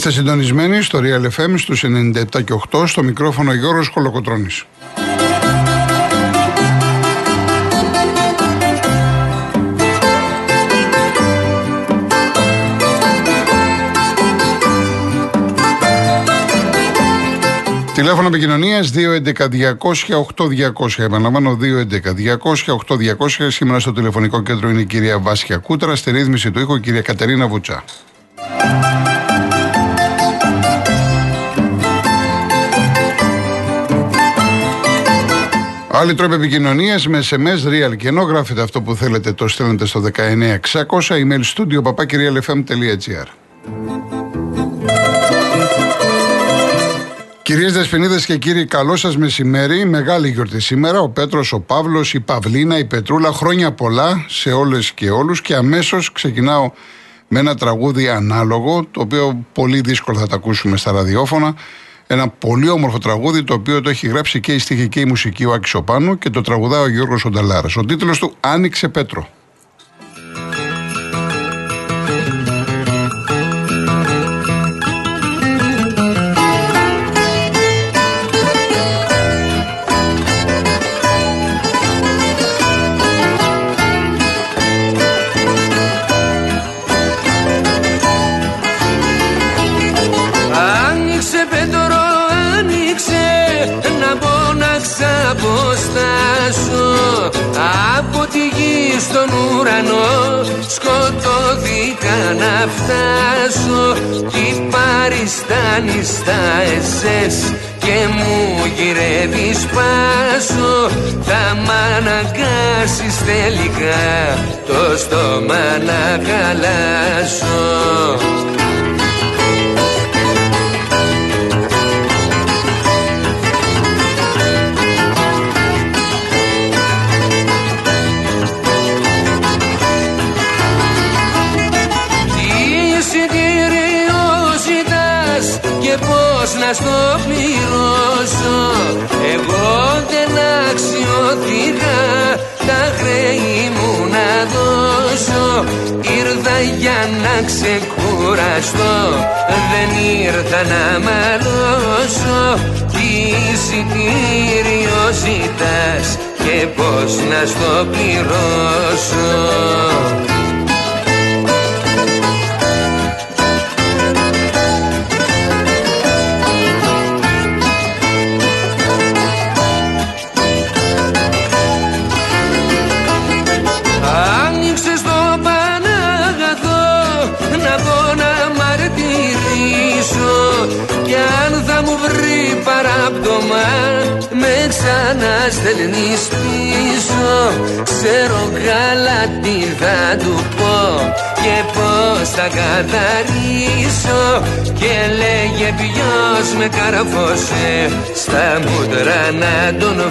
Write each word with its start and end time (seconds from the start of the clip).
Είστε 0.00 0.12
συντονισμένοι 0.12 0.82
στο 0.82 1.00
Real 1.02 1.24
FM 1.24 1.54
στους 1.56 1.84
97 1.84 2.44
και 2.44 2.54
8 2.70 2.86
στο 2.86 3.02
μικρόφωνο 3.02 3.52
Γιώργος 3.52 3.90
Κολοκοτρώνης. 3.90 4.64
Τηλέφωνο 17.94 18.28
επικοινωνίας 18.28 18.90
211-200-8200. 18.90 20.96
Επαναλαμβάνω 20.96 21.54
211-200-8200. 21.54 23.48
Σήμερα 23.48 23.78
στο 23.78 23.92
τηλεφωνικό 23.92 24.42
κέντρο 24.42 24.68
είναι 24.68 24.80
η 24.80 24.86
κυρία 24.86 25.18
Βάσια 25.18 25.56
Κούτρα. 25.56 25.96
Στη 25.96 26.10
ρύθμιση 26.10 26.50
του 26.50 26.60
ήχου 26.60 26.74
η 26.74 26.80
κυρία 26.80 27.02
Κατερίνα 27.02 27.46
Βουτσά. 27.46 27.84
Άλλοι 36.00 36.14
τρόποι 36.14 36.34
επικοινωνίας 36.34 37.06
με 37.06 37.22
SMS 37.30 37.68
real 37.68 37.96
και 37.96 38.08
ενώ 38.08 38.22
γράφετε 38.22 38.62
αυτό 38.62 38.82
που 38.82 38.94
θέλετε 38.94 39.32
το 39.32 39.48
στέλνετε 39.48 39.86
στο 39.86 40.02
19600 40.02 40.84
email 41.08 41.40
studio 41.54 41.82
papakirialfm.gr 41.82 43.26
Κυρίες 47.42 47.72
Δεσποινίδες 47.72 48.26
και 48.26 48.36
κύριοι, 48.36 48.66
καλό 48.66 48.96
σας 48.96 49.16
μεσημέρι. 49.16 49.84
Μεγάλη 49.84 50.28
γιορτή 50.28 50.60
σήμερα. 50.60 51.00
Ο 51.00 51.08
Πέτρος, 51.08 51.52
ο 51.52 51.60
Παύλος, 51.60 52.14
η 52.14 52.20
Παυλίνα, 52.20 52.78
η 52.78 52.84
Πετρούλα. 52.84 53.32
Χρόνια 53.32 53.72
πολλά 53.72 54.24
σε 54.28 54.52
όλες 54.52 54.92
και 54.92 55.10
όλους. 55.10 55.40
Και 55.40 55.54
αμέσως 55.54 56.12
ξεκινάω 56.12 56.70
με 57.28 57.38
ένα 57.38 57.54
τραγούδι 57.54 58.08
ανάλογο, 58.08 58.86
το 58.90 59.00
οποίο 59.00 59.46
πολύ 59.52 59.80
δύσκολο 59.80 60.18
θα 60.18 60.26
τα 60.26 60.34
ακούσουμε 60.34 60.76
στα 60.76 60.92
ραδιόφωνα. 60.92 61.54
Ένα 62.12 62.28
πολύ 62.28 62.68
όμορφο 62.68 62.98
τραγούδι, 62.98 63.44
το 63.44 63.54
οποίο 63.54 63.80
το 63.80 63.90
έχει 63.90 64.08
γράψει 64.08 64.40
και 64.40 64.54
η 64.54 64.58
στίχη 64.58 64.88
και 64.88 65.00
η 65.00 65.04
μουσική 65.04 65.44
ο 65.44 65.52
Άκης 65.52 65.74
Οπάνου 65.74 66.18
και 66.18 66.30
το 66.30 66.40
τραγουδά 66.40 66.80
ο 66.80 66.88
Γιώργος 66.88 67.24
Ονταλάρας. 67.24 67.76
Ο 67.76 67.84
τίτλος 67.84 68.18
του 68.18 68.32
«Άνοιξε 68.40 68.88
Πέτρο». 68.88 69.28
Να 102.60 102.66
φτάσω 102.66 103.94
Τι 104.32 104.68
παριστάνεις 104.70 106.08
στα 106.08 106.42
εσές 106.76 107.52
και 107.78 107.96
μου 108.14 108.64
γυρεύεις 108.76 109.66
πάσο. 109.66 110.90
Θα 111.22 111.54
μ' 111.64 111.70
αναγκάσεις 111.96 113.16
τελικά 113.24 114.38
το 114.66 114.96
στόμα 114.98 115.78
να 115.86 116.20
χαλάσω 116.26 117.79
για 146.78 147.00
να 147.22 147.46
ξεκουραστώ. 147.46 148.96
Δεν 149.72 149.90
ήρθα 150.24 150.62
να 150.72 150.98
μαλώσω. 151.06 152.40
Τι 152.92 153.08
εισιτήριο 153.52 155.02
ζητάς 155.22 156.18
και 156.44 156.66
πώς 156.76 157.16
να 157.30 157.46
στο 157.46 157.86
πληρώσω 157.90 159.30
στέλνεις 185.50 186.22
πίσω 186.28 187.34
Ξέρω 187.82 188.50
καλά 188.66 189.40
τι 189.42 189.58
θα 189.80 190.16
του 190.16 190.44
πω 190.56 190.78
Και 191.42 191.56
πως 191.72 192.28
θα 192.28 192.48
καθαρίσω. 192.58 194.42
Και 194.64 194.94
λέγε 195.20 195.74
ποιος 195.76 196.54
με 196.58 196.68
καρφώσε 196.68 197.90
Στα 198.14 198.60
μούτρα 198.60 199.30
να 199.40 199.78
τον 199.78 200.10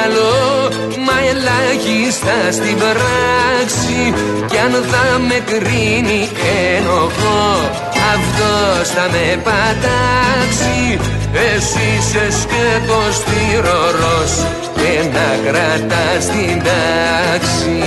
μυαλό 0.00 0.68
Μα 1.06 1.16
ελάχιστα 1.30 2.36
στην 2.50 2.76
πράξη. 2.78 4.14
Κι 4.50 4.58
αν 4.58 4.72
θα 4.90 5.18
με 5.28 5.38
κρίνει 5.50 6.28
ενοχώ 6.76 7.44
Αυτός 8.14 8.88
θα 8.94 9.08
με 9.12 9.40
πατάξει. 9.46 10.98
Εσύ 11.32 11.86
είσαι 11.98 12.26
σκέτος 12.40 13.16
τυρορός 13.24 14.32
Και 14.74 15.08
να 15.12 15.50
κρατάς 15.50 16.26
την 16.26 16.62
τάξη 16.66 17.80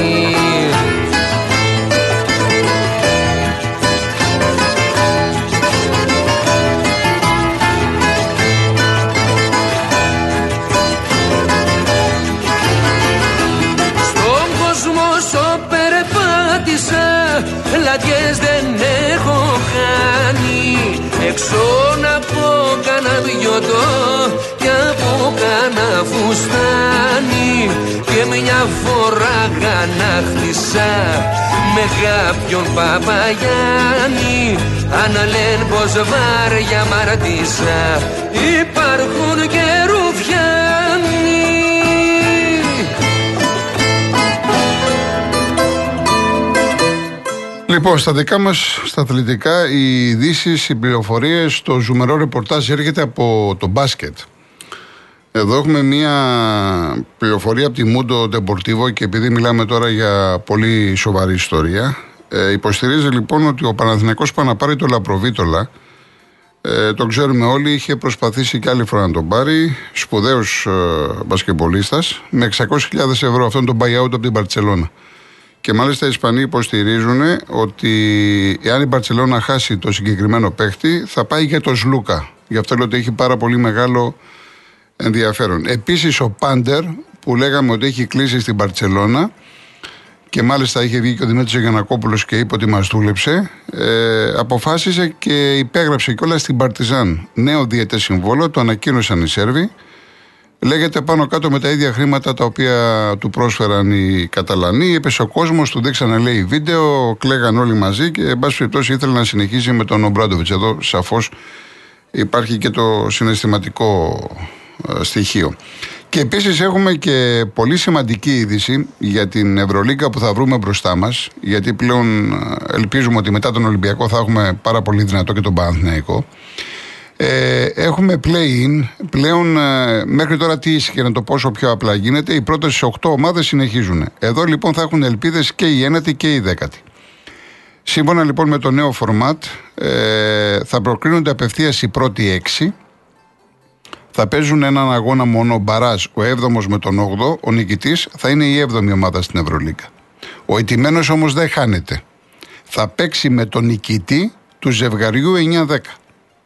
κάποιον 32.06 32.64
Παπαγιάννη 32.64 34.58
αν 35.04 35.12
λένε 35.12 35.66
πως 35.70 35.94
βάρια 35.94 36.86
μαρτίσα 36.86 38.02
υπάρχουν 38.62 39.48
και 39.48 39.66
ρουφιάνοι 39.88 40.54
Λοιπόν, 47.68 47.98
στα 47.98 48.14
δικά 48.14 48.40
μας 48.40 48.82
στα 48.86 49.02
αθλητικά, 49.02 49.70
οι 49.70 50.08
ειδήσεις, 50.08 50.70
οι 50.70 50.76
πληροφορίες, 50.76 51.62
το 51.62 51.80
ζουμερό 51.80 52.18
ρεπορτάζ 52.18 52.70
έρχεται 52.70 53.02
από 53.02 53.56
το 53.60 53.68
μπάσκετ. 53.68 54.18
Εδώ 55.36 55.58
έχουμε 55.58 55.82
μία 55.82 57.06
πληροφορία 57.18 57.66
από 57.66 57.76
τη 57.76 57.84
Μούντο 57.84 58.28
Ντεμπορτίβο 58.28 58.90
και 58.90 59.04
επειδή 59.04 59.30
μιλάμε 59.30 59.66
τώρα 59.66 59.90
για 59.90 60.42
πολύ 60.46 60.96
σοβαρή 60.96 61.34
ιστορία, 61.34 61.98
ε, 62.30 62.52
υποστηρίζει 62.52 63.08
λοιπόν 63.08 63.48
ότι 63.48 63.66
ο 63.66 63.74
Παναθηναϊκός 63.74 64.34
πάει 64.34 64.46
να 64.46 64.56
πάρει 64.56 64.76
το 64.76 64.86
Λαπροβίτολα. 64.86 65.70
Ε, 66.62 66.94
το 66.94 67.06
ξέρουμε 67.06 67.46
όλοι, 67.46 67.72
είχε 67.72 67.96
προσπαθήσει 67.96 68.60
και 68.60 68.70
άλλη 68.70 68.86
φορά 68.86 69.08
να 69.08 69.14
τον 69.14 69.28
πάρει. 69.28 69.76
Σπουδαίος 69.94 70.66
ε, 70.66 71.24
μπασκεμπολίστα 71.26 72.04
με 72.30 72.50
600.000 72.58 72.68
ευρώ. 73.10 73.46
Αυτό 73.46 73.60
είναι 73.60 73.74
το 73.74 73.78
buyout 73.80 74.06
από 74.06 74.20
την 74.20 74.32
Παρσελώνα. 74.32 74.92
Και 75.62 75.74
μάλιστα 75.74 76.06
οι 76.06 76.10
Ισπανοί 76.10 76.42
υποστηρίζουν 76.42 77.22
ότι 77.48 77.92
εάν 78.64 78.82
η 78.82 78.86
Μπαρσελόνα 78.86 79.42
χάσει 79.42 79.78
το 79.78 79.92
συγκεκριμένο 79.92 80.52
παίχτη, 80.52 81.04
θα 81.08 81.26
πάει 81.26 81.46
για 81.46 81.62
το 81.62 81.76
Σλούκα. 81.76 82.30
Γι' 82.48 82.58
αυτό 82.58 82.76
λέω 82.76 82.86
ότι 82.86 82.98
έχει 82.98 83.12
πάρα 83.12 83.38
πολύ 83.38 83.58
μεγάλο 83.58 84.16
ενδιαφέρον. 84.96 85.66
Επίσης 85.66 86.20
ο 86.20 86.30
Πάντερ, 86.30 86.84
που 87.20 87.36
λέγαμε 87.36 87.72
ότι 87.72 87.86
έχει 87.86 88.06
κλείσει 88.06 88.40
στην 88.40 88.56
Μπαρσελόνα, 88.56 89.32
και 90.30 90.44
μάλιστα 90.44 90.84
είχε 90.84 91.00
βγει 91.00 91.16
και 91.16 91.24
ο 91.24 91.26
Δημήτρης 91.26 91.62
Γιανακόπουλος 91.62 92.26
και 92.26 92.38
είπε 92.38 92.56
ότι 92.56 92.66
μας 92.66 92.88
δούλεψε, 92.88 93.50
ε, 93.72 94.34
αποφάσισε 94.38 95.16
και 95.20 95.58
υπέγραψε 95.58 96.14
κιόλας 96.14 96.42
στην 96.42 96.58
Παρτιζάν 96.58 97.28
νέο 97.34 97.66
διαιτέ 97.66 98.00
συμβόλαιο, 98.00 98.50
το 98.50 98.60
ανακοίνωσαν 98.60 99.22
οι 99.22 99.28
Σέρβοι 99.28 99.70
Λέγεται 100.64 101.02
πάνω 101.02 101.28
κάτω 101.28 101.52
με 101.52 101.60
τα 101.60 101.70
ίδια 101.70 101.94
χρήματα 101.94 102.34
τα 102.34 102.46
οποία 102.46 102.76
του 103.20 103.30
πρόσφεραν 103.30 103.92
οι 103.92 104.28
Καταλανοί. 104.28 104.94
Έπεσε 104.94 105.22
ο 105.22 105.28
κόσμος, 105.28 105.70
του 105.70 105.82
δείξανε 105.82 106.18
λέει 106.18 106.44
βίντεο, 106.44 107.16
κλαίγαν 107.20 107.58
όλοι 107.58 107.74
μαζί 107.74 108.12
και 108.12 108.22
εν 108.22 108.40
πάση 108.40 108.58
περιπτώσει 108.58 108.94
ήθελε 108.94 109.14
να 109.14 109.24
συνεχίσει 109.24 109.72
με 109.72 109.86
τον 109.86 110.04
Ομπράντοβιτς. 110.04 110.52
Εδώ 110.52 110.78
σαφώς 110.82 111.32
υπάρχει 112.12 112.58
και 112.58 112.70
το 112.70 113.08
συναισθηματικό 113.10 114.20
ε, 114.40 114.63
στοιχείο. 115.02 115.56
Και 116.14 116.20
επίσης 116.20 116.60
έχουμε 116.60 116.94
και 116.94 117.46
πολύ 117.54 117.78
σημαντική 117.78 118.38
είδηση 118.38 118.88
για 118.98 119.28
την 119.28 119.58
Ευρωλίγκα 119.58 120.10
που 120.10 120.20
θα 120.20 120.34
βρούμε 120.34 120.58
μπροστά 120.58 120.96
μας. 120.96 121.30
Γιατί 121.42 121.74
πλέον 121.74 122.32
ε, 122.32 122.76
ελπίζουμε 122.76 123.18
ότι 123.18 123.32
μετά 123.32 123.52
τον 123.52 123.66
Ολυμπιακό 123.66 124.08
θα 124.08 124.18
έχουμε 124.18 124.60
πάρα 124.62 124.82
πολύ 124.82 125.04
δυνατό 125.04 125.34
και 125.34 125.42
τον 125.42 125.54
Παναθηναϊκό. 125.54 126.26
Ε, 127.18 127.66
έχουμε 127.66 128.20
play-in. 128.24 128.88
Πλέον 129.10 129.58
ε, 129.58 130.06
μέχρι 130.06 130.38
τώρα 130.38 130.60
τι 130.60 130.74
ίσχυε 130.74 131.04
να 131.04 131.12
το 131.12 131.22
πόσο 131.22 131.52
πιο 131.52 131.72
απλά 131.72 131.94
γίνεται. 131.94 132.34
Οι 132.34 132.42
πρώτες 132.42 132.84
8 132.84 132.90
ομάδες 133.02 133.46
συνεχίζουν. 133.46 134.10
Εδώ 134.20 134.44
λοιπόν 134.44 134.74
θα 134.74 134.82
έχουν 134.82 135.04
ελπίδες 135.04 135.54
και 135.54 135.66
η 135.66 135.84
ένατη 135.84 136.14
και 136.14 136.34
η 136.34 136.40
δέκατη. 136.40 136.80
Σύμφωνα 137.84 138.24
λοιπόν 138.24 138.48
με 138.48 138.58
το 138.58 138.72
νέο 138.72 138.94
format, 139.00 139.38
ε, 139.76 140.64
θα 140.64 140.82
προκρίνονται 140.82 141.30
απευθείας 141.30 141.82
οι 141.82 141.88
πρώτοι 141.88 142.30
έξι. 142.30 142.74
Θα 144.16 144.28
παίζουν 144.28 144.64
έναν 144.64 144.92
αγώνα 144.92 145.26
μόνο 145.26 145.58
μπαράζ, 145.58 146.06
ο 146.14 146.22
7ο 146.22 146.66
με 146.68 146.80
τον 146.80 147.00
8ο. 147.00 147.40
Ο 147.42 147.52
νικητής 147.52 148.08
θα 148.18 148.30
είναι 148.30 148.46
η 148.46 148.66
7η 148.70 148.92
ομάδα 148.94 149.22
στην 149.22 149.40
Ευρωλίγκα. 149.40 149.84
Ο 150.46 150.58
ηττημένος 150.58 151.10
όμως 151.10 151.34
δεν 151.34 151.50
χάνεται. 151.50 152.02
Θα 152.64 152.88
παίξει 152.88 153.30
με 153.30 153.46
τον 153.46 153.66
νικητή 153.66 154.32
του 154.60 154.72
ζευγαριού 154.72 155.34
9-10 155.68 155.78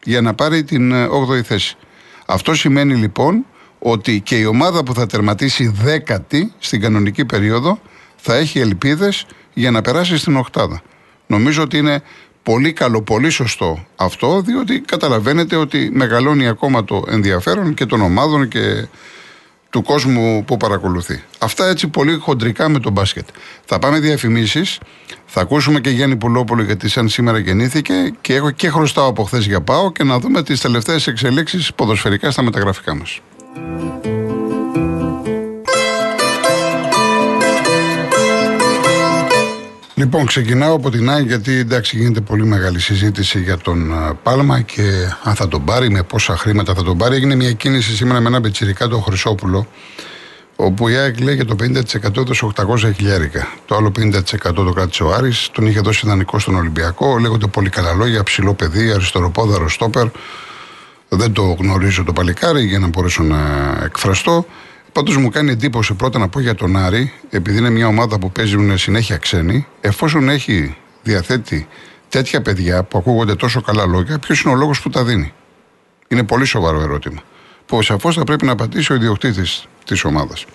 για 0.04 0.22
να 0.22 0.34
πάρει 0.34 0.64
την 0.64 0.94
8η 0.94 1.36
ε, 1.36 1.44
θέση. 1.44 1.78
Αυτό 2.26 2.54
σημαίνει 2.54 2.96
λοιπόν 2.96 3.46
ότι 3.80 4.22
και 4.22 4.38
η 4.38 4.46
ομάδα 4.46 4.84
που 4.84 4.94
θα 4.94 5.06
τερματίσει 5.06 5.68
δέκατη 5.68 6.54
στην 6.60 6.82
κανονική 6.82 7.26
περίοδο 7.26 7.80
θα 8.16 8.36
έχει 8.36 8.60
ελπίδες 8.60 9.26
για 9.54 9.72
να 9.72 9.82
περάσει 9.82 10.18
στην 10.18 10.38
οκτάδα. 10.38 10.82
Νομίζω 11.28 11.64
ότι 11.64 11.78
είναι 11.78 12.02
πολύ 12.48 12.74
καλό, 12.74 13.02
πολύ 13.02 13.30
σωστό 13.30 13.86
αυτό, 13.96 14.42
διότι 14.42 14.80
καταλαβαίνετε 14.80 15.56
ότι 15.56 15.90
μεγαλώνει 15.94 16.48
ακόμα 16.48 16.84
το 16.84 17.04
ενδιαφέρον 17.10 17.74
και 17.74 17.86
των 17.86 18.02
ομάδων 18.02 18.48
και 18.48 18.88
του 19.70 19.82
κόσμου 19.82 20.44
που 20.46 20.58
παρακολουθεί. 20.58 21.24
Αυτά 21.40 21.68
έτσι 21.68 21.88
πολύ 21.88 22.16
χοντρικά 22.16 22.70
με 22.70 22.80
τον 22.80 22.92
μπάσκετ. 22.92 23.28
Θα 23.66 23.80
πάμε 23.80 24.00
διαφημίσεις. 24.00 24.80
Θα 25.26 25.42
ακούσουμε 25.42 25.80
και 25.80 25.90
Γιάννη 25.90 26.16
Πουλόπουλο 26.16 26.64
γιατί 26.64 26.90
σαν 26.90 27.10
σήμερα 27.10 27.38
γεννήθηκε 27.38 28.14
και 28.22 28.34
έχω 28.34 28.52
και 28.52 28.70
χρωστάω 28.70 29.08
από 29.08 29.24
χθες 29.24 29.46
για 29.46 29.62
πάω 29.62 29.92
και 29.92 30.04
να 30.04 30.20
δούμε 30.20 30.44
τις 30.44 30.62
τελευταίες 30.62 31.08
εξελίξεις 31.08 31.74
ποδοσφαιρικά 31.74 32.32
στα 32.32 32.42
μεταγραφικά 32.42 32.96
μας. 32.96 33.20
Λοιπόν, 39.98 40.26
ξεκινάω 40.26 40.76
από 40.76 40.90
την 40.90 41.10
ΑΕΚ 41.10 41.28
γιατί 41.28 41.52
εντάξει 41.52 41.98
γίνεται 41.98 42.22
πολύ 42.22 42.46
μεγάλη 42.46 42.80
συζήτηση 42.80 43.40
για 43.40 43.58
τον 43.58 43.94
Πάλμα 44.24 44.62
και 44.62 44.82
αν 45.24 45.36
θα 45.36 45.48
τον 45.48 45.64
πάρει, 45.66 45.90
με 45.90 46.04
πόσα 46.04 46.38
χρήματα 46.38 46.74
θα 46.74 46.84
τον 46.84 46.98
πάρει. 46.98 47.16
Έγινε 47.16 47.36
μια 47.36 47.52
κίνηση 47.52 47.96
σήμερα 47.96 48.20
με 48.20 48.28
ένα 48.28 48.40
μπετσιρικά 48.40 48.88
τον 48.88 49.02
Χρυσόπουλο, 49.02 49.68
όπου 50.56 50.88
η 50.88 50.96
ΑΕΚ 50.96 51.20
λέει 51.20 51.36
για 51.36 51.46
το 51.46 51.56
50% 51.60 52.18
έδωσε 52.18 52.48
800 52.56 52.94
χιλιάρικα. 52.96 53.48
Το 53.66 53.76
άλλο 53.76 53.92
50% 54.00 54.54
το 54.54 54.74
κράτησε 54.74 55.04
ο 55.04 55.14
Άρης, 55.14 55.50
τον 55.52 55.66
είχε 55.68 55.80
δώσει 55.80 56.06
ιδανικό 56.06 56.40
στον 56.40 56.56
Ολυμπιακό. 56.56 57.18
Λέγονται 57.18 57.48
πολύ 57.48 57.70
καλά 57.70 57.94
λόγια, 57.94 58.24
ψηλό 58.24 58.54
παιδί, 58.54 58.92
αριστεροπόδαρο 58.92 59.70
στόπερ. 59.70 60.08
Δεν 61.10 61.34
το 61.34 61.42
γνωρίζω 61.60 62.04
το 62.04 62.14
παλικάρι 62.14 62.66
για 62.66 62.80
να 62.80 62.88
μπορέσω 62.88 63.24
να 63.24 63.38
εκφραστώ. 63.84 64.46
Πάντως 64.98 65.18
μου 65.18 65.30
κάνει 65.30 65.52
εντύπωση 65.52 65.94
πρώτα 65.94 66.20
να 66.20 66.28
πω 66.28 66.40
για 66.40 66.56
τον 66.56 66.78
Άρη, 66.78 67.14
επειδή 67.30 67.58
είναι 67.58 67.70
μια 67.70 67.88
ομάδα 67.88 68.20
που 68.20 68.32
παίζουν 68.32 68.78
συνέχεια 68.78 69.18
ξένοι, 69.18 69.68
εφόσον 69.82 70.30
έχει 70.30 70.78
διαθέτει 71.04 71.68
τέτοια 72.10 72.42
παιδιά 72.42 72.84
που 72.84 72.98
ακούγονται 72.98 73.36
τόσο 73.36 73.62
καλά 73.62 73.86
λόγια, 73.86 74.20
ποιος 74.20 74.42
είναι 74.42 74.54
ο 74.54 74.56
λόγος 74.56 74.82
που 74.82 74.90
τα 74.90 75.04
δίνει; 75.04 75.34
Είναι 76.08 76.24
πολύ 76.24 76.46
σοβαρό 76.46 76.82
ερώτημα. 76.82 77.22
Που 77.66 77.82
σαφώς 77.82 78.16
θα 78.16 78.24
πρέπει 78.24 78.46
να 78.46 78.52
απαντήσει 78.52 78.92
ο 78.92 78.96
ιδιοκτήτης 78.96 79.68
της 79.86 80.04
ομάδας. 80.04 80.46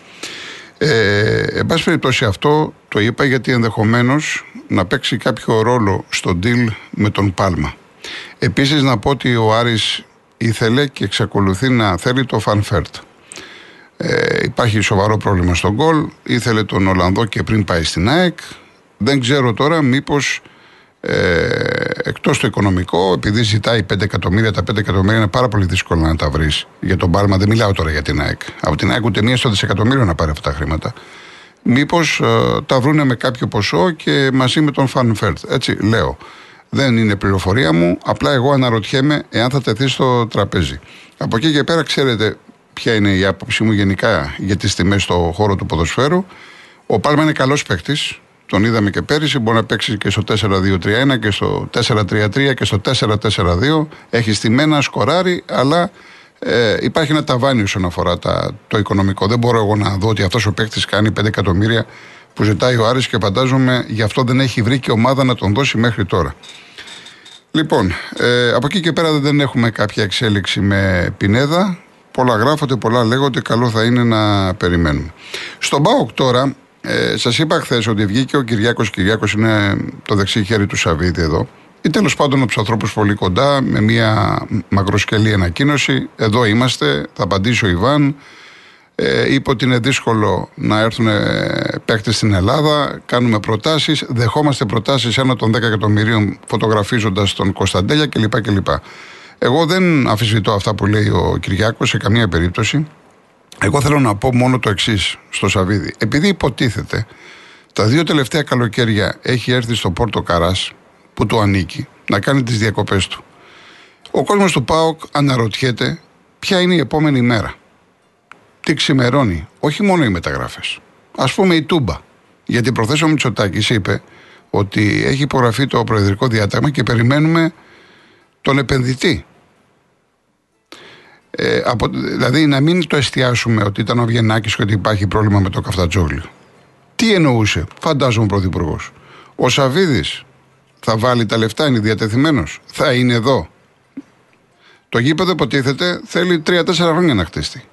Ε, 0.79 1.43
εν 1.43 1.67
πάση 1.67 1.85
περιπτώσει 1.85 2.25
αυτό 2.25 2.75
το 2.89 3.01
είπα 3.01 3.25
γιατί 3.25 3.53
ενδεχομένως 3.53 4.45
να 4.69 4.85
παίξει 4.85 5.17
κάποιο 5.17 5.63
ρόλο 5.63 6.05
στο 6.09 6.39
deal 6.43 6.67
με 6.91 7.11
τον 7.11 7.35
Πάλμα. 7.35 7.75
Επίσης 8.39 8.83
να 8.83 8.99
πω 8.99 9.11
ότι 9.11 9.37
ο 9.37 9.55
Άρης 9.55 10.05
ήθελε 10.37 10.87
και 10.87 11.05
εξακολουθεί 11.05 11.69
να 11.69 11.97
θέλει 11.97 12.25
το 12.25 12.39
Φανφέρτ. 12.39 12.95
Ε, 14.05 14.45
υπάρχει 14.45 14.81
σοβαρό 14.81 15.17
πρόβλημα 15.17 15.55
στον 15.55 15.73
γκολ. 15.73 16.07
Ήθελε 16.23 16.63
τον 16.65 16.87
Ολλανδό 16.87 17.25
και 17.25 17.43
πριν 17.43 17.65
πάει 17.65 17.83
στην 17.83 18.09
ΑΕΚ. 18.09 18.39
Δεν 18.97 19.21
ξέρω 19.21 19.53
τώρα 19.53 19.83
μήπως 19.83 20.41
ε, 21.01 21.15
εκτός 22.05 22.39
το 22.39 22.47
οικονομικό, 22.47 23.13
επειδή 23.13 23.43
ζητάει 23.43 23.81
5 23.93 24.01
εκατομμύρια, 24.01 24.53
τα 24.53 24.63
5 24.71 24.77
εκατομμύρια 24.77 25.17
είναι 25.17 25.27
πάρα 25.27 25.49
πολύ 25.49 25.65
δύσκολο 25.65 26.01
να 26.01 26.17
τα 26.17 26.31
βρεις. 26.31 26.67
Για 26.81 26.97
τον 26.97 27.11
Πάρμα 27.11 27.37
δεν 27.37 27.49
μιλάω 27.49 27.73
τώρα 27.73 27.91
για 27.91 28.03
την 28.03 28.21
ΑΕΚ. 28.21 28.41
Από 28.61 28.77
την 28.77 28.91
ΑΕΚ 28.91 29.05
ούτε 29.05 29.23
μία 29.23 29.37
στο 29.37 29.49
δισεκατομμύριο 29.49 30.05
να 30.05 30.15
πάρει 30.15 30.31
αυτά 30.31 30.51
τα 30.51 30.57
χρήματα. 30.57 30.93
Μήπως 31.63 32.21
ε, 32.21 32.61
τα 32.67 32.81
βρούνε 32.81 33.05
με 33.05 33.15
κάποιο 33.15 33.47
ποσό 33.47 33.91
και 33.91 34.31
μαζί 34.33 34.61
με 34.61 34.71
τον 34.71 34.87
Φανφέρτ. 34.87 35.39
Έτσι 35.49 35.73
λέω. 35.73 36.17
Δεν 36.69 36.97
είναι 36.97 37.17
πληροφορία 37.17 37.73
μου. 37.73 37.99
Απλά 38.05 38.33
εγώ 38.33 38.53
αναρωτιέμαι 38.53 39.23
εάν 39.31 39.51
θα 39.51 39.63
τεθεί 39.63 39.89
στο 39.89 40.27
τραπέζι. 40.27 40.81
Από 41.17 41.37
εκεί 41.37 41.53
και 41.53 41.65
πέρα, 41.65 41.83
ξέρετε, 41.83 42.37
ποια 42.83 42.95
είναι 42.95 43.11
η 43.11 43.25
άποψή 43.25 43.65
μου 43.65 43.73
γενικά 43.73 44.35
για 44.39 44.57
τις 44.57 44.75
τιμές 44.75 45.03
στο 45.03 45.33
χώρο 45.35 45.55
του 45.55 45.67
ποδοσφαίρου. 45.67 46.25
Ο 46.87 47.01
Πάλμα 47.01 47.23
είναι 47.23 47.33
καλός 47.33 47.63
παίκτης. 47.63 48.21
Τον 48.47 48.65
είδαμε 48.65 48.91
και 48.91 49.03
πέρυσι. 49.03 49.39
Μπορεί 49.39 49.57
να 49.57 49.65
παίξει 49.65 49.97
και 49.97 50.11
στο 50.11 50.23
4-2-3-1 50.29 51.19
και 51.21 51.31
στο 51.31 51.69
4-3-3 51.75 52.55
και 52.55 52.65
στο 52.65 52.81
4-4-2. 52.85 53.87
Έχει 54.11 54.33
στημένα, 54.33 54.81
σκοράρει, 54.81 55.43
αλλά 55.47 55.91
ε, 56.39 56.77
υπάρχει 56.81 57.13
ένα 57.13 57.25
ταβάνι 57.25 57.63
όσον 57.63 57.85
αφορά 57.85 58.19
τα, 58.19 58.55
το 58.69 58.79
οικονομικό. 58.79 59.27
Δεν 59.27 59.39
μπορώ 59.39 59.59
εγώ 59.59 59.77
να 59.77 59.97
δω 59.97 60.09
ότι 60.09 60.23
αυτός 60.23 60.47
ο 60.47 60.53
παίκτης 60.53 60.85
κάνει 60.85 61.13
5 61.21 61.25
εκατομμύρια 61.25 61.87
που 62.35 62.43
ζητάει 62.43 62.77
ο 62.77 62.87
Άρης 62.87 63.07
και 63.07 63.17
φαντάζομαι 63.21 63.85
γι' 63.89 64.03
αυτό 64.03 64.23
δεν 64.23 64.41
έχει 64.41 64.63
βρει 64.63 64.79
και 64.79 64.91
ομάδα 64.91 65.25
να 65.25 65.35
τον 65.35 65.55
δώσει 65.55 65.79
μέχρι 65.79 66.05
τώρα. 66.05 66.35
Λοιπόν, 67.51 67.93
ε, 68.19 68.53
από 68.53 68.67
εκεί 68.67 68.81
και 68.81 68.93
πέρα 68.93 69.13
δεν 69.13 69.41
έχουμε 69.41 69.71
κάποια 69.71 70.03
εξέλιξη 70.03 70.61
με 70.61 71.15
Πινέδα. 71.17 71.82
Πολλά 72.13 72.37
γράφονται, 72.37 72.77
πολλά 72.77 73.05
λέγονται. 73.05 73.41
Καλό 73.41 73.71
θα 73.71 73.85
είναι 73.85 74.05
να 74.05 74.55
περιμένουμε. 74.55 75.13
Στον 75.59 75.83
Πάοκ 75.83 76.13
τώρα, 76.13 76.55
ε, 76.81 77.17
σας 77.17 77.39
είπα 77.39 77.61
χθες 77.61 77.87
ότι 77.87 78.07
βγήκε 78.07 78.37
ο 78.37 78.43
Κυριάκος. 78.43 78.91
Κυριάκος 78.91 79.33
είναι 79.33 79.77
το 80.03 80.15
δεξί 80.15 80.45
χέρι 80.45 80.67
του 80.67 80.77
Σαββίδη 80.77 81.23
εδώ. 81.23 81.49
Ή 81.83 81.91
τέλος 81.91 82.17
πάντων 82.17 82.39
από 82.39 82.47
τους 82.47 82.59
ανθρώπους 82.59 82.93
πολύ 82.93 83.15
κοντά, 83.15 83.63
με 83.63 83.81
μια 83.81 84.39
μακροσκελή 84.69 85.33
ανακοίνωση. 85.33 86.09
Εδώ 86.17 86.45
είμαστε, 86.45 87.07
θα 87.13 87.23
απαντήσει 87.23 87.65
ο 87.65 87.69
Ιβάν. 87.69 88.15
Ε, 88.95 89.33
είπε 89.35 89.51
ότι 89.51 89.65
είναι 89.65 89.79
δύσκολο 89.79 90.49
να 90.55 90.81
έρθουν 90.81 91.07
ε, 91.07 91.81
παίχτε 91.85 92.13
στην 92.13 92.35
Ελλάδα. 92.35 93.01
Κάνουμε 93.07 93.41
προτάσεις. 93.41 94.05
Δεχόμαστε 94.09 94.65
προτάσεις 94.65 95.19
ένα 95.19 95.37
των 95.37 95.51
10 95.51 95.55
εκατομμυρίων 95.55 96.39
φωτογραφίζοντας 96.47 97.33
τον 97.33 97.53
Κωνσταντέλια 97.53 98.07
κλπ. 98.07 98.41
κλπ. 98.41 98.67
Εγώ 99.45 99.67
δεν 99.67 100.09
αφισβητώ 100.09 100.53
αυτά 100.53 100.75
που 100.75 100.87
λέει 100.87 101.09
ο 101.09 101.37
Κυριάκος 101.41 101.89
σε 101.89 101.97
καμία 101.97 102.29
περίπτωση. 102.29 102.87
Εγώ 103.61 103.81
θέλω 103.81 104.01
να 104.01 104.15
πω 104.15 104.35
μόνο 104.35 104.59
το 104.59 104.71
εξής 104.71 105.17
στο 105.31 105.49
Σαββίδι. 105.49 105.95
Επειδή 105.99 106.29
υποτίθεται 106.29 107.07
τα 107.73 107.85
δύο 107.85 108.03
τελευταία 108.03 108.43
καλοκαίρια 108.43 109.19
έχει 109.23 109.53
έρθει 109.53 109.75
στο 109.75 109.91
Πόρτο 109.91 110.23
Καράς 110.23 110.73
που 111.15 111.27
του 111.27 111.41
ανήκει 111.41 111.87
να 112.11 112.21
κάνει 112.21 112.43
τις 112.43 112.59
διακοπές 112.59 113.07
του. 113.07 113.25
Ο 114.11 114.25
κόσμος 114.25 114.53
του 114.53 114.65
ΠΑΟΚ 114.65 115.01
αναρωτιέται 115.13 116.01
ποια 116.39 116.61
είναι 116.61 116.75
η 116.75 116.79
επόμενη 116.79 117.21
μέρα. 117.21 117.55
Τι 118.61 118.75
ξημερώνει, 118.75 119.49
όχι 119.61 119.83
μόνο 119.83 120.05
οι 120.05 120.09
μεταγραφές. 120.09 120.79
Α 121.17 121.25
πούμε 121.35 121.55
η 121.55 121.63
Τούμπα. 121.63 122.01
Γιατί 122.45 122.73
προθέσω 122.73 123.09
Μητσοτάκης 123.09 123.71
είπε 123.71 124.03
ότι 124.51 125.03
έχει 125.07 125.23
υπογραφεί 125.23 125.67
το 125.67 125.85
προεδρικό 125.85 126.27
διάταγμα 126.27 126.71
και 126.71 126.83
περιμένουμε 126.83 127.53
τον 128.41 128.59
επενδυτή. 128.59 129.25
Ε, 131.37 131.63
από, 131.65 131.89
δηλαδή 131.89 132.47
να 132.47 132.61
μην 132.61 132.87
το 132.87 132.97
εστιάσουμε 132.97 133.63
ότι 133.65 133.81
ήταν 133.81 133.99
ο 133.99 134.05
Βιενάκη 134.05 134.55
και 134.55 134.63
ότι 134.63 134.73
υπάρχει 134.73 135.07
πρόβλημα 135.07 135.41
με 135.41 135.51
το 135.51 135.61
Καφτατζόγλιο. 135.61 136.25
Τι 136.97 137.15
εννοούσε, 137.15 137.65
φαντάζομαι 137.81 138.25
ο 138.25 138.29
Πρωθυπουργός. 138.29 138.93
Ο 139.37 139.49
Σαββίδης 139.49 140.25
θα 140.81 140.97
βάλει 140.97 141.27
τα 141.27 141.37
λεφτά, 141.37 141.67
είναι 141.67 141.79
διατεθειμένος. 141.79 142.61
Θα 142.67 142.93
είναι 142.93 143.15
εδώ. 143.15 143.49
Το 144.89 144.99
γήπεδο 144.99 145.31
υποτίθεται 145.31 146.01
θέλει 146.05 146.43
3-4 146.47 146.73
χρόνια 146.75 147.15
να 147.15 147.25
χτίσει. 147.25 147.65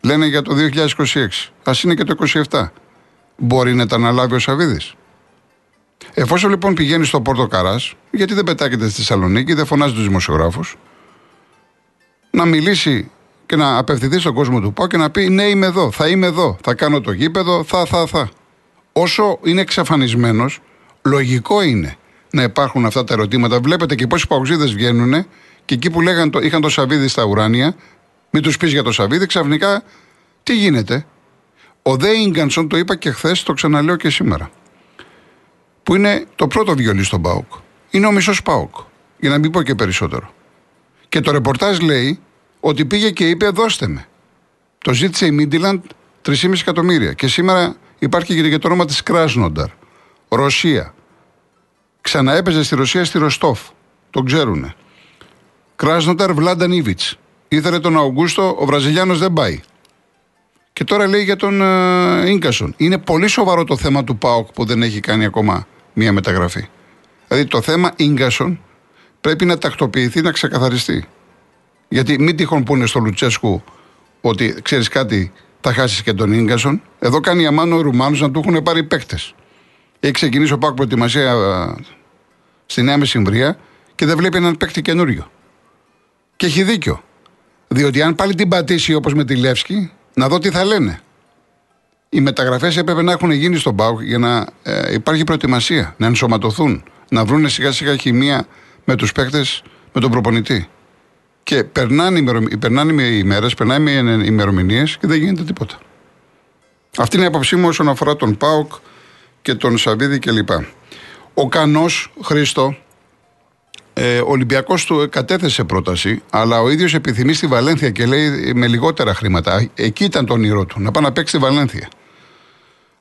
Λένε 0.00 0.26
για 0.26 0.42
το 0.42 0.54
2026. 0.54 1.26
Α 1.62 1.72
είναι 1.84 1.94
και 1.94 2.04
το 2.04 2.16
27. 2.50 2.68
Μπορεί 3.36 3.74
να 3.74 3.86
τα 3.86 3.96
αναλάβει 3.96 4.34
ο 4.34 4.38
Σαββίδης. 4.38 4.94
Εφόσον 6.14 6.50
λοιπόν 6.50 6.74
πηγαίνει 6.74 7.04
στο 7.04 7.20
Πόρτο 7.20 7.46
Καράς, 7.46 7.94
γιατί 8.10 8.34
δεν 8.34 8.44
πετάγεται 8.44 8.84
στη 8.84 8.96
Θεσσαλονίκη, 8.96 9.54
δεν 9.54 9.66
φωνάζει 9.66 9.94
τους 9.94 10.02
δημοσιογράφους, 10.02 10.76
να 12.34 12.44
μιλήσει 12.44 13.10
και 13.46 13.56
να 13.56 13.78
απευθυνθεί 13.78 14.18
στον 14.18 14.34
κόσμο 14.34 14.60
του 14.60 14.72
ΠΑΟ 14.72 14.86
και 14.86 14.96
να 14.96 15.10
πει: 15.10 15.28
Ναι, 15.28 15.42
είμαι 15.42 15.66
εδώ, 15.66 15.90
θα 15.90 16.08
είμαι 16.08 16.26
εδώ, 16.26 16.56
θα 16.62 16.74
κάνω 16.74 17.00
το 17.00 17.12
γήπεδο, 17.12 17.64
θα, 17.64 17.84
θα, 17.84 18.06
θα. 18.06 18.28
Όσο 18.92 19.38
είναι 19.44 19.60
εξαφανισμένος, 19.60 20.60
λογικό 21.02 21.62
είναι 21.62 21.96
να 22.30 22.42
υπάρχουν 22.42 22.86
αυτά 22.86 23.04
τα 23.04 23.14
ερωτήματα. 23.14 23.60
Βλέπετε 23.60 23.94
και 23.94 24.06
πόσοι 24.06 24.26
παουζίδε 24.26 24.64
βγαίνουν 24.64 25.26
και 25.64 25.74
εκεί 25.74 25.90
που 25.90 26.00
λέγαν 26.00 26.30
το, 26.30 26.38
είχαν 26.38 26.60
το 26.60 26.68
Σαββίδι 26.68 27.08
στα 27.08 27.24
ουράνια, 27.24 27.76
μην 28.30 28.42
τους 28.42 28.56
πεις 28.56 28.72
για 28.72 28.82
το 28.82 28.92
Σαββίδι, 28.92 29.26
ξαφνικά 29.26 29.82
τι 30.42 30.56
γίνεται; 30.56 31.06
Ο 31.82 31.96
Δε 31.96 32.10
Ίγκανσον, 32.10 32.68
το 32.68 32.76
είπα 32.76 32.96
και 32.96 33.10
χθες, 33.10 33.42
το 33.42 33.52
ξαναλέω 33.52 33.96
και 33.96 34.10
σήμερα. 34.10 34.50
Που 35.82 35.94
είναι 35.94 36.24
το 36.34 36.46
πρώτο 36.46 36.74
βιολί 36.74 37.04
στον 37.04 37.22
Πάοκ. 37.22 37.52
Είναι 37.90 38.06
ο 38.06 38.12
μισός 38.12 38.42
Πάοκ. 38.42 38.74
Για 39.18 39.30
να 39.30 39.38
μην 39.38 39.50
πω 39.50 39.62
και 39.62 39.74
περισσότερο. 39.74 40.32
Και 41.14 41.20
το 41.20 41.30
ρεπορτάζ 41.30 41.78
λέει 41.78 42.20
ότι 42.60 42.84
πήγε 42.84 43.10
και 43.10 43.28
είπε: 43.28 43.48
Δώστε 43.48 43.88
με. 43.88 44.06
Το 44.78 44.92
ζήτησε 44.92 45.26
η 45.26 45.30
Μίντιλαντ 45.30 45.84
3,5 46.26 46.52
εκατομμύρια. 46.52 47.12
Και 47.12 47.28
σήμερα 47.28 47.76
υπάρχει 47.98 48.50
και 48.50 48.58
το 48.58 48.66
όνομα 48.66 48.84
της 48.84 49.02
Κράσνονταρ. 49.02 49.68
Ρωσία. 50.28 50.94
Ξαναέπαιζε 52.00 52.62
στη 52.62 52.74
Ρωσία 52.74 53.04
στη 53.04 53.18
Ροστόφ. 53.18 53.60
Το 54.10 54.22
ξέρουνε. 54.22 54.74
Κράσνονταρ 55.76 56.32
Βλάνταν 56.32 56.72
Ήβιτ. 56.72 57.00
Ήθελε 57.48 57.78
τον 57.78 57.96
Αουγκούστο, 57.96 58.56
ο 58.58 58.64
Βραζιλιάνος 58.64 59.18
δεν 59.18 59.32
πάει. 59.32 59.60
Και 60.72 60.84
τώρα 60.84 61.06
λέει 61.06 61.22
για 61.22 61.36
τον 61.36 61.62
ε, 61.62 62.30
Ίγκασον. 62.30 62.74
Είναι 62.76 62.98
πολύ 62.98 63.26
σοβαρό 63.26 63.64
το 63.64 63.76
θέμα 63.76 64.04
του 64.04 64.18
ΠΑΟΚ 64.18 64.52
που 64.52 64.64
δεν 64.64 64.82
έχει 64.82 65.00
κάνει 65.00 65.24
ακόμα 65.24 65.66
μία 65.92 66.12
μεταγραφή. 66.12 66.68
Δηλαδή 67.28 67.46
το 67.46 67.60
θέμα 67.60 67.92
Ίγκασον 67.96 68.60
πρέπει 69.24 69.44
να 69.44 69.58
τακτοποιηθεί, 69.58 70.20
να 70.20 70.30
ξεκαθαριστεί. 70.30 71.04
Γιατί 71.88 72.18
μην 72.18 72.36
τυχόν 72.36 72.62
πούνε 72.62 72.86
στο 72.86 73.00
Λουτσέσκου 73.00 73.62
ότι 74.20 74.54
ξέρεις 74.62 74.88
κάτι, 74.88 75.32
θα 75.60 75.72
χάσεις 75.72 76.02
και 76.02 76.12
τον 76.12 76.44
γκασον. 76.44 76.82
Εδώ 76.98 77.20
κάνει 77.20 77.46
αμάνο 77.46 77.76
ο 77.76 77.80
Ρουμάνου 77.80 78.18
να 78.18 78.30
του 78.30 78.42
έχουν 78.46 78.62
πάρει 78.62 78.84
παίκτες. 78.84 79.34
Έχει 80.00 80.12
ξεκινήσει 80.12 80.52
ο 80.52 80.58
Πάκου 80.58 80.74
προετοιμασία 80.74 81.32
ε, 81.32 81.82
στη 82.66 82.82
Νέα 82.82 82.98
Μεσημβρία 82.98 83.58
και 83.94 84.06
δεν 84.06 84.16
βλέπει 84.16 84.36
έναν 84.36 84.56
παίκτη 84.56 84.82
καινούριο. 84.82 85.30
Και 86.36 86.46
έχει 86.46 86.62
δίκιο. 86.62 87.02
Διότι 87.68 88.02
αν 88.02 88.14
πάλι 88.14 88.34
την 88.34 88.48
πατήσει 88.48 88.94
όπως 88.94 89.14
με 89.14 89.24
τη 89.24 89.36
Λεύσκη, 89.36 89.90
να 90.14 90.28
δω 90.28 90.38
τι 90.38 90.50
θα 90.50 90.64
λένε. 90.64 91.00
Οι 92.08 92.20
μεταγραφές 92.20 92.76
έπρεπε 92.76 93.02
να 93.02 93.12
έχουν 93.12 93.30
γίνει 93.30 93.56
στον 93.56 93.76
Πάουκ 93.76 94.02
για 94.02 94.18
να 94.18 94.46
ε, 94.62 94.92
υπάρχει 94.92 95.24
προετοιμασία, 95.24 95.94
να 95.98 96.06
ενσωματωθούν, 96.06 96.84
να 97.08 97.24
βρουν 97.24 97.48
σιγά 97.48 97.72
σιγά 97.72 97.96
χημεία 97.96 98.46
με 98.84 98.96
τους 98.96 99.12
παίκτες, 99.12 99.62
με 99.92 100.00
τον 100.00 100.10
προπονητή. 100.10 100.68
Και 101.42 101.64
περνάνε, 101.64 102.22
περνάνε 102.58 103.02
οι 103.02 103.20
ημέρες, 103.22 103.54
περνάνε 103.54 103.90
οι 103.90 104.22
ημερομηνίες 104.24 104.96
και 104.96 105.06
δεν 105.06 105.18
γίνεται 105.18 105.42
τίποτα. 105.42 105.78
Αυτή 106.98 107.16
είναι 107.16 107.24
η 107.24 107.28
άποψή 107.28 107.56
μου 107.56 107.68
όσον 107.68 107.88
αφορά 107.88 108.16
τον 108.16 108.36
Πάοκ 108.36 108.72
και 109.42 109.54
τον 109.54 109.78
Σαββίδη 109.78 110.18
κλπ. 110.18 110.48
Ο 111.34 111.48
Κανός 111.48 112.12
Χρήστο, 112.22 112.76
ε, 113.92 114.18
ο 114.18 114.30
Ολυμπιακός 114.30 114.84
του 114.84 115.08
κατέθεσε 115.10 115.64
πρόταση, 115.64 116.22
αλλά 116.30 116.60
ο 116.60 116.70
ίδιος 116.70 116.94
επιθυμεί 116.94 117.32
στη 117.32 117.46
Βαλένθια 117.46 117.90
και 117.90 118.06
λέει 118.06 118.52
με 118.54 118.66
λιγότερα 118.66 119.14
χρήματα. 119.14 119.68
Εκεί 119.74 120.04
ήταν 120.04 120.26
το 120.26 120.32
όνειρό 120.32 120.64
του, 120.64 120.80
να 120.80 120.90
πάει 120.90 121.02
να 121.02 121.12
παίξει 121.12 121.36
στη 121.36 121.44
Βαλένθια. 121.44 121.88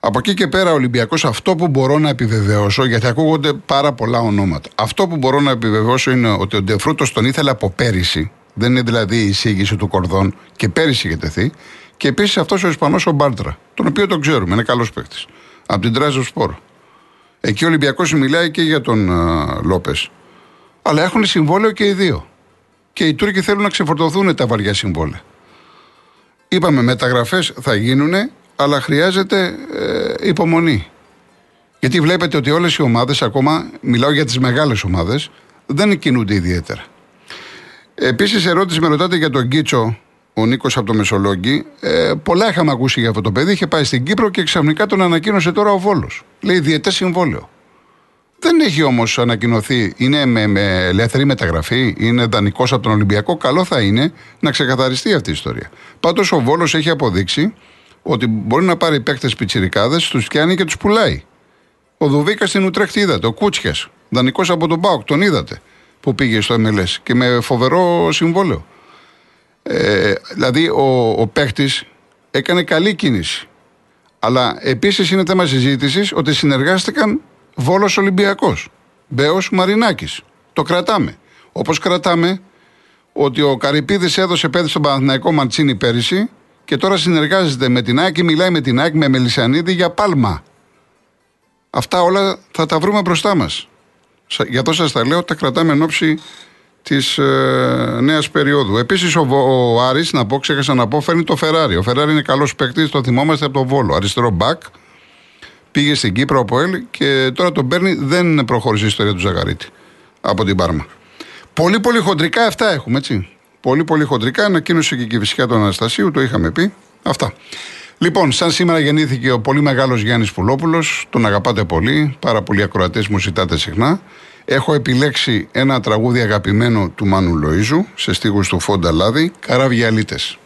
Από 0.05 0.19
εκεί 0.19 0.33
και 0.33 0.47
πέρα 0.47 0.71
ο 0.71 0.73
Ολυμπιακός, 0.73 1.25
αυτό 1.25 1.55
που 1.55 1.67
μπορώ 1.67 1.99
να 1.99 2.09
επιβεβαιώσω, 2.09 2.85
γιατί 2.85 3.07
ακούγονται 3.07 3.53
πάρα 3.53 3.93
πολλά 3.93 4.19
ονόματα. 4.19 4.69
Αυτό 4.75 5.07
που 5.07 5.17
μπορώ 5.17 5.39
να 5.39 5.51
επιβεβαιώσω 5.51 6.11
είναι 6.11 6.29
ότι 6.29 6.55
ο 6.55 6.61
Ντεφρούτο 6.61 7.13
τον 7.13 7.25
ήθελε 7.25 7.49
από 7.49 7.69
πέρυσι. 7.69 8.31
Δεν 8.53 8.71
είναι 8.71 8.81
δηλαδή 8.81 9.17
η 9.17 9.27
εισήγηση 9.27 9.75
του 9.75 9.87
Κορδόν 9.87 10.35
και 10.55 10.69
πέρυσι 10.69 11.07
είχε 11.07 11.17
τεθεί. 11.17 11.51
Και 11.97 12.07
επίσης 12.07 12.37
αυτός 12.37 12.63
ο 12.63 12.67
Ισπανός 12.67 13.07
ο 13.07 13.11
Μπάρτρα, 13.11 13.57
τον 13.73 13.87
οποίο 13.87 14.07
τον 14.07 14.21
ξέρουμε, 14.21 14.53
είναι 14.53 14.63
καλός 14.63 14.91
παίκτης. 14.91 15.25
Από 15.65 15.81
την 15.81 15.93
Τράζο 15.93 16.23
Σπορ. 16.23 16.53
Εκεί 17.41 17.63
ο 17.63 17.67
Ολυμπιακός 17.67 18.13
μιλάει 18.13 18.51
και 18.51 18.61
για 18.61 18.81
τον 18.81 19.09
uh, 19.11 19.61
Λόπες. 19.61 20.09
Αλλά 20.81 21.03
έχουν 21.03 21.25
συμβόλαιο 21.25 21.71
και 21.71 21.85
οι 21.85 21.93
δύο. 21.93 22.27
Και 22.93 23.05
οι 23.05 23.13
Τούρκοι 23.13 23.41
θέλουν 23.41 23.61
να 23.61 23.69
ξεφορτωθούν 23.69 24.35
τα 24.35 24.47
βαριά 24.47 24.73
συμβόλαια. 24.73 25.21
Είπαμε 26.47 26.81
μεταγραφές 26.81 27.53
θα 27.61 27.75
γίνουν 27.75 28.13
αλλά 28.55 28.81
χρειάζεται 28.81 29.55
ε, 29.73 30.27
υπομονή. 30.27 30.87
Γιατί 31.79 31.99
βλέπετε 31.99 32.37
ότι 32.37 32.51
όλες 32.51 32.75
οι 32.75 32.81
ομάδες, 32.81 33.21
ακόμα 33.21 33.65
μιλάω 33.81 34.11
για 34.11 34.25
τις 34.25 34.39
μεγάλες 34.39 34.83
ομάδες, 34.83 35.29
δεν 35.65 35.99
κινούνται 35.99 36.33
ιδιαίτερα. 36.33 36.83
Επίσης 37.95 38.45
ερώτηση 38.45 38.79
με 38.79 38.87
ρωτάτε 38.87 39.15
για 39.15 39.29
τον 39.29 39.47
Κίτσο, 39.47 39.97
ο 40.33 40.45
Νίκος 40.45 40.77
από 40.77 40.85
το 40.85 40.93
Μεσολόγγι. 40.93 41.65
Ε, 41.79 42.13
πολλά 42.23 42.49
είχαμε 42.49 42.71
ακούσει 42.71 42.99
για 42.99 43.09
αυτό 43.09 43.21
το 43.21 43.31
παιδί. 43.31 43.51
Είχε 43.51 43.67
πάει 43.67 43.83
στην 43.83 44.03
Κύπρο 44.03 44.29
και 44.29 44.43
ξαφνικά 44.43 44.85
τον 44.85 45.01
ανακοίνωσε 45.01 45.51
τώρα 45.51 45.71
ο 45.71 45.77
Βόλος. 45.77 46.23
Λέει 46.41 46.59
διαιτέ 46.59 46.91
συμβόλαιο. 46.91 47.49
Δεν 48.39 48.59
έχει 48.59 48.83
όμως 48.83 49.19
ανακοινωθεί, 49.19 49.93
είναι 49.97 50.25
με, 50.25 50.47
με 50.47 50.85
ελεύθερη 50.85 51.25
μεταγραφή, 51.25 51.95
είναι 51.97 52.25
δανεικός 52.25 52.73
από 52.73 52.83
τον 52.83 52.91
Ολυμπιακό. 52.91 53.37
Καλό 53.37 53.63
θα 53.63 53.81
είναι 53.81 54.13
να 54.39 54.51
ξεκαθαριστεί 54.51 55.13
αυτή 55.13 55.29
η 55.29 55.33
ιστορία. 55.33 55.69
Πάντως 55.99 56.31
ο 56.31 56.39
Βόλος 56.39 56.75
έχει 56.75 56.89
αποδείξει 56.89 57.53
ότι 58.03 58.27
μπορεί 58.27 58.65
να 58.65 58.77
πάρει 58.77 59.01
παίκτες 59.01 59.35
πιτσιρικάδες, 59.35 60.07
τους 60.07 60.27
πιάνει 60.27 60.55
και 60.55 60.65
τους 60.65 60.77
πουλάει. 60.77 61.23
Ο 61.97 62.07
Δουβίκας 62.07 62.49
στην 62.49 62.65
Ουτρέχτη 62.65 62.99
είδατε, 62.99 63.27
ο 63.27 63.33
Κούτσιας, 63.33 63.87
δανεικός 64.09 64.49
από 64.49 64.67
τον 64.67 64.79
Μπάουκ, 64.79 65.03
τον 65.03 65.21
είδατε 65.21 65.61
που 65.99 66.15
πήγε 66.15 66.41
στο 66.41 66.55
MLS 66.55 66.95
και 67.03 67.13
με 67.13 67.39
φοβερό 67.41 68.11
συμβόλαιο. 68.11 68.65
Ε, 69.63 70.13
δηλαδή 70.33 70.69
ο, 70.69 71.15
ο 71.17 71.27
παίκτης 71.27 71.83
έκανε 72.31 72.63
καλή 72.63 72.95
κίνηση. 72.95 73.47
Αλλά 74.19 74.57
επίσης 74.59 75.11
είναι 75.11 75.23
θέμα 75.27 75.45
συζήτησης 75.45 76.11
ότι 76.13 76.33
συνεργάστηκαν 76.33 77.21
Βόλος 77.55 77.97
Ολυμπιακός, 77.97 78.69
Μπέος 79.07 79.49
Μαρινάκης. 79.51 80.21
Το 80.53 80.61
κρατάμε. 80.61 81.17
Όπως 81.51 81.79
κρατάμε 81.79 82.41
ότι 83.13 83.41
ο 83.41 83.57
Καρυπίδης 83.57 84.17
έδωσε 84.17 84.49
πέδι 84.49 84.67
στον 84.67 84.81
Παναθηναϊκό 84.81 85.31
Μαντσίνη 85.31 85.75
πέρυσι 85.75 86.29
και 86.65 86.77
τώρα 86.77 86.97
συνεργάζεται 86.97 87.69
με 87.69 87.81
την 87.81 87.99
ΑΕΚ 87.99 88.13
και 88.13 88.23
μιλάει 88.23 88.49
με 88.49 88.61
την 88.61 88.79
ΑΕΚ 88.79 88.93
με 88.93 89.07
Μελισανίδη 89.07 89.73
για 89.73 89.89
πάλμα. 89.89 90.43
Αυτά 91.69 92.01
όλα 92.01 92.37
θα 92.51 92.65
τα 92.65 92.79
βρούμε 92.79 93.01
μπροστά 93.01 93.35
μας. 93.35 93.67
Γι' 94.47 94.57
αυτό 94.57 94.73
σας 94.73 94.91
τα 94.91 95.05
λέω, 95.07 95.23
τα 95.23 95.35
κρατάμε 95.35 95.71
εν 95.71 95.81
ώψη 95.81 96.19
της 96.81 97.17
ε, 97.17 97.97
νέας 98.01 98.29
περίοδου. 98.29 98.77
Επίσης, 98.77 99.15
ο, 99.15 99.27
ο 99.29 99.81
Άρης, 99.81 100.13
να 100.13 100.25
πω, 100.25 100.39
ξέχασα 100.39 100.73
να 100.73 100.87
πω, 100.87 101.01
φέρνει 101.01 101.23
το 101.23 101.35
Φεράρι. 101.35 101.75
Ο 101.75 101.81
Φεράρι 101.81 102.11
είναι 102.11 102.21
καλός 102.21 102.55
παίκτης, 102.55 102.89
το 102.89 103.03
θυμόμαστε 103.03 103.45
από 103.45 103.53
τον 103.53 103.67
Βόλο. 103.67 103.95
Αριστερό 103.95 104.29
μπακ, 104.29 104.61
πήγε 105.71 105.95
στην 105.95 106.13
Κύπρο 106.13 106.39
από 106.39 106.59
ΕΛ 106.59 106.83
και 106.91 107.31
τώρα 107.35 107.51
τον 107.51 107.67
παίρνει. 107.67 107.93
Δεν 107.93 108.45
προχώρησε 108.45 108.83
η 108.83 108.87
ιστορία 108.87 109.13
του 109.13 109.19
Ζαγαρίτη 109.19 109.67
από 110.21 110.43
την 110.43 110.55
Πάρμα. 110.55 110.85
Πολύ 111.53 111.79
πολύ 111.79 111.99
χοντρικά 111.99 112.45
αυτά 112.45 112.71
έχουμε, 112.71 112.97
έτσι. 112.97 113.32
Πολύ 113.63 113.83
πολύ 113.83 114.03
χοντρικά. 114.03 114.45
Ανακοίνωσε 114.45 114.95
και 114.95 115.15
η 115.15 115.19
φυσικά 115.19 115.47
του 115.47 115.55
Αναστασίου, 115.55 116.11
το 116.11 116.21
είχαμε 116.21 116.51
πει. 116.51 116.73
Αυτά. 117.03 117.33
Λοιπόν, 117.97 118.31
σαν 118.31 118.51
σήμερα 118.51 118.79
γεννήθηκε 118.79 119.31
ο 119.31 119.39
πολύ 119.39 119.61
μεγάλος 119.61 120.01
Γιάννης 120.01 120.31
Πουλόπουλος. 120.31 121.05
Τον 121.09 121.25
αγαπάτε 121.25 121.63
πολύ. 121.63 122.15
Πάρα 122.19 122.41
πολλοί 122.41 122.61
ακροατές 122.61 123.07
μου 123.07 123.19
ζητάτε 123.19 123.57
συχνά. 123.57 124.01
Έχω 124.45 124.73
επιλέξει 124.73 125.47
ένα 125.51 125.79
τραγούδι 125.79 126.19
αγαπημένο 126.21 126.89
του 126.89 127.05
Μάνου 127.05 127.37
Λοίζου 127.37 127.85
σε 127.95 128.13
στίχους 128.13 128.47
του 128.47 128.59
Φόντα 128.59 128.91
Λάδη, 128.91 129.31
Καραβιαλίτες. 129.39 130.37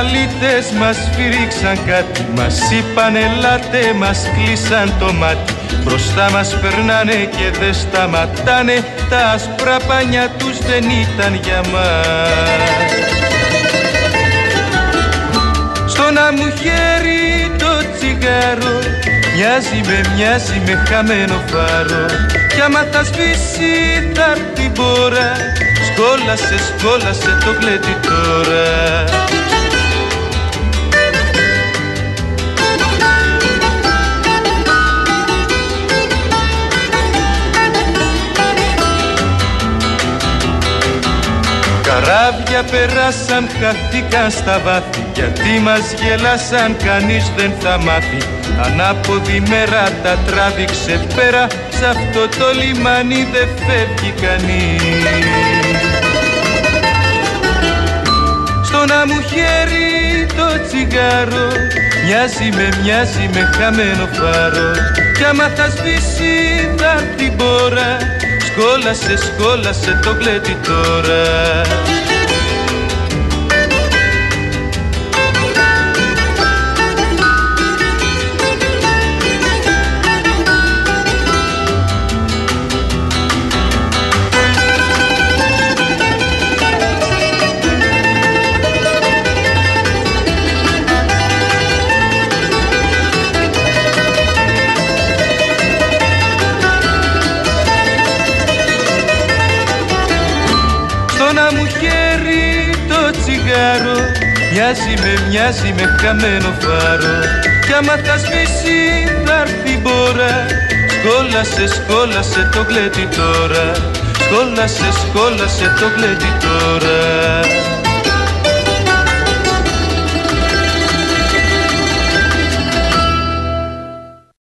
Καραβιαλίτες 0.00 0.70
μας 0.80 0.96
φύριξαν 1.14 1.86
κάτι 1.86 2.26
Μας 2.36 2.58
είπαν 2.70 3.16
ελάτε, 3.16 3.92
μας 3.98 4.18
κλείσαν 4.34 4.92
το 4.98 5.12
μάτι. 5.12 5.52
Μπροστά 5.84 6.30
μας 6.30 6.58
περνάνε 6.60 7.12
και 7.36 7.58
δεν 7.60 7.74
σταματάνε 7.74 8.84
Τα 9.10 9.18
άσπρα 9.34 9.76
πανιά 9.88 10.28
τους 10.38 10.58
δεν 10.58 10.84
ήταν 11.02 11.40
για 11.44 11.60
μας. 11.72 12.90
Στο 15.86 16.02
να 16.16 16.32
μου 16.32 16.48
χέρι 16.60 17.56
το 17.58 17.72
τσιγάρο 17.94 18.76
Μοιάζει 19.34 19.80
με 19.86 20.00
μοιάζει 20.14 20.62
με 20.66 20.84
χαμένο 20.88 21.38
φάρο. 21.50 22.06
Κι 22.54 22.60
άμα 22.60 22.82
θα 22.92 23.04
σβήσει 23.04 23.72
θα 24.14 24.36
την 24.54 24.72
πόρα 24.72 25.30
Σκόλασες, 25.88 26.62
σκόλασες 26.78 27.44
το 27.44 27.52
κλέτη 27.60 27.96
τώρα 28.06 29.39
Καράβια 42.20 42.62
περάσαν, 42.70 43.48
χαθήκαν 43.60 44.30
στα 44.30 44.60
βάθη. 44.64 45.04
Γιατί 45.14 45.60
μας 45.62 45.92
γελάσαν, 46.00 46.76
κανείς 46.84 47.32
δεν 47.36 47.52
θα 47.60 47.78
μάθει. 47.78 48.20
Ανάποδη 48.64 49.42
μέρα 49.48 49.84
τα 50.02 50.18
τράβηξε 50.26 51.06
πέρα. 51.14 51.46
Σ' 51.76 51.82
αυτό 51.82 52.22
το 52.38 52.46
λιμάνι 52.60 53.28
δεν 53.32 53.48
φεύγει 53.64 54.12
κανείς. 54.24 54.82
Στο 58.64 58.84
να 58.92 59.06
μου 59.06 59.20
χέρι 59.30 60.26
το 60.36 60.46
τσιγάρο 60.66 61.48
Μοιάζει 62.04 62.48
με 62.56 62.68
μοιάζει 62.82 63.30
με 63.34 63.50
χαμένο 63.56 64.08
φάρο. 64.12 64.70
Κι 65.16 65.24
άμα 65.24 65.48
θα 65.56 65.68
σβήσει 65.70 66.34
θα 66.76 66.94
την 67.16 67.36
πόρα 67.36 67.96
Σκόλασε, 68.46 69.16
σκόλασε 69.16 70.00
το 70.04 70.16
γλέτι 70.20 70.56
τώρα 70.66 71.20
Μοιάζει 104.72 104.94
με, 105.02 105.26
μοιάζει 105.28 105.74
με 105.76 105.96
χαμένο 106.00 106.54
φάρο. 106.60 107.14
Κι 107.66 107.72
άμα 107.72 107.96
θα 108.04 108.16
σβήσει 108.18 108.78
θα 109.24 109.40
έρθει 109.40 109.78
μπόρα. 109.82 110.46
Σκόλασε, 110.94 111.66
σκόλασε 111.66 112.48
το 112.52 112.64
γλέτι 112.68 113.08
τώρα. 113.16 113.72
Σκόλασε, 114.20 114.88
σκόλασε 114.92 115.74
το 115.80 115.86
γλέτι 115.96 116.30
τώρα 116.40 117.69